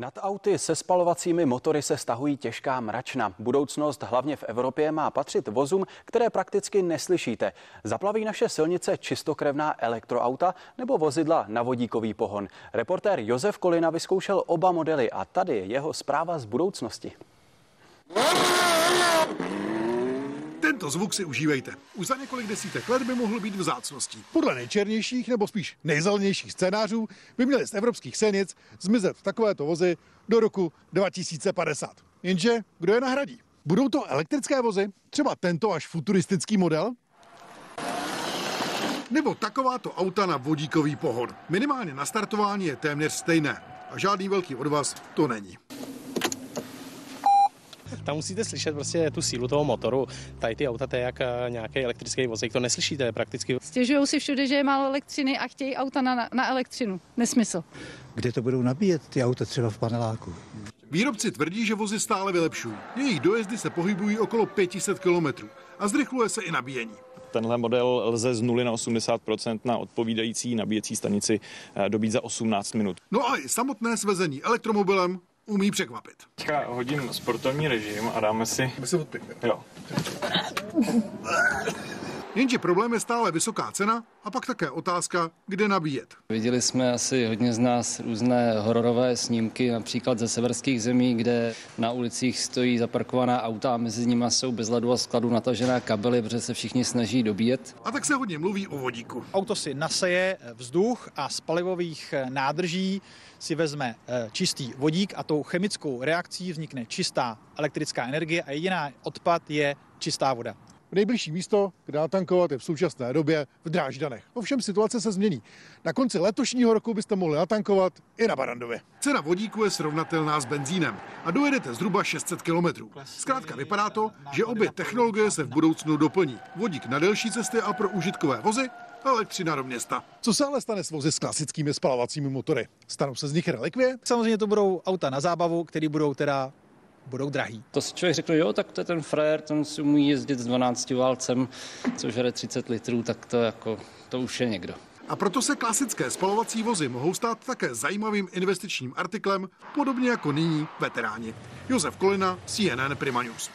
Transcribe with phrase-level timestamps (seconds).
[0.00, 3.34] Nad auty se spalovacími motory se stahují těžká mračna.
[3.38, 7.52] Budoucnost hlavně v Evropě má patřit vozům, které prakticky neslyšíte.
[7.84, 12.48] Zaplaví naše silnice čistokrevná elektroauta nebo vozidla na vodíkový pohon.
[12.72, 17.12] Reportér Josef Kolina vyzkoušel oba modely a tady je jeho zpráva z budoucnosti.
[20.90, 21.74] Tento zvuk si užívejte.
[21.94, 24.24] Už za několik desítek let by mohl být vzácností.
[24.32, 27.08] Podle nejčernějších nebo spíš nejzelenějších scénářů
[27.38, 29.96] by měly z evropských silnic zmizet takovéto vozy
[30.28, 31.90] do roku 2050.
[32.22, 33.38] Jenže kdo je nahradí?
[33.64, 34.88] Budou to elektrické vozy?
[35.10, 36.92] Třeba tento až futuristický model?
[39.10, 41.28] Nebo takováto auta na vodíkový pohon.
[41.48, 43.62] Minimálně na startování je téměř stejné.
[43.90, 45.58] A žádný velký odvaz to není
[48.04, 50.06] tam musíte slyšet prostě tu sílu toho motoru.
[50.38, 53.58] Tady ty auta, to je jak eh, nějaký elektrický vozík, to neslyšíte prakticky.
[53.62, 57.00] Stěžují si všude, že je málo elektřiny a chtějí auta na, na elektřinu.
[57.16, 57.64] Nesmysl.
[58.14, 60.34] Kde to budou nabíjet, ty auta třeba v paneláku?
[60.90, 62.74] Výrobci tvrdí, že vozy stále vylepšují.
[62.96, 65.26] Jejich dojezdy se pohybují okolo 500 km
[65.78, 66.94] a zrychluje se i nabíjení.
[67.30, 71.40] Tenhle model lze z 0 na 80% na odpovídající nabíjecí stanici
[71.74, 72.96] eh, dobít za 18 minut.
[73.10, 75.20] No a i samotné svezení elektromobilem
[75.50, 76.14] umí překvapit.
[76.34, 78.72] Teďka hodím sportovní režim a dáme si...
[78.78, 79.34] My se odpěchne.
[79.42, 79.60] Jo.
[82.34, 86.14] Jenže problém je stále vysoká cena a pak také otázka, kde nabíjet.
[86.28, 91.92] Viděli jsme asi hodně z nás různé hororové snímky, například ze severských zemí, kde na
[91.92, 96.40] ulicích stojí zaparkovaná auta a mezi nimi jsou bez ledu a skladu natažené kabely, protože
[96.40, 97.76] se všichni snaží dobíjet.
[97.84, 99.24] A tak se hodně mluví o vodíku.
[99.34, 103.02] Auto si naseje vzduch a z palivových nádrží
[103.38, 108.90] si vezme eh, čistý vodík a tou chemickou reakcí vznikne čistá elektrická energie a jediná
[109.02, 110.69] odpad je čistá voda.
[110.92, 114.24] Nejbližší místo, kde natankovat, je v současné době v Dráždanech.
[114.34, 115.42] Ovšem situace se změní.
[115.84, 118.80] Na konci letošního roku byste mohli natankovat i na Barandově.
[119.00, 122.90] Cena vodíku je srovnatelná s benzínem a dojedete zhruba 600 kilometrů.
[123.04, 126.38] Zkrátka vypadá to, že obě technologie se v budoucnu doplní.
[126.56, 128.68] Vodík na delší cesty a pro užitkové vozy
[129.04, 130.04] elektřina do města.
[130.20, 132.68] Co se ale stane s vozy s klasickými spalovacími motory?
[132.88, 133.96] Stanou se z nich relikvie?
[134.04, 136.52] Samozřejmě to budou auta na zábavu, které budou teda
[137.06, 137.62] budou drahý.
[137.70, 140.46] To si člověk řekne, jo, tak to je ten frajer, ten si umí jezdit s
[140.46, 141.48] 12 válcem,
[141.96, 143.78] což žere 30 litrů, tak to jako,
[144.08, 144.74] to už je někdo.
[145.08, 150.66] A proto se klasické spalovací vozy mohou stát také zajímavým investičním artiklem, podobně jako nyní
[150.80, 151.34] veteráni.
[151.68, 153.50] Josef Kolina, CNN Prima News.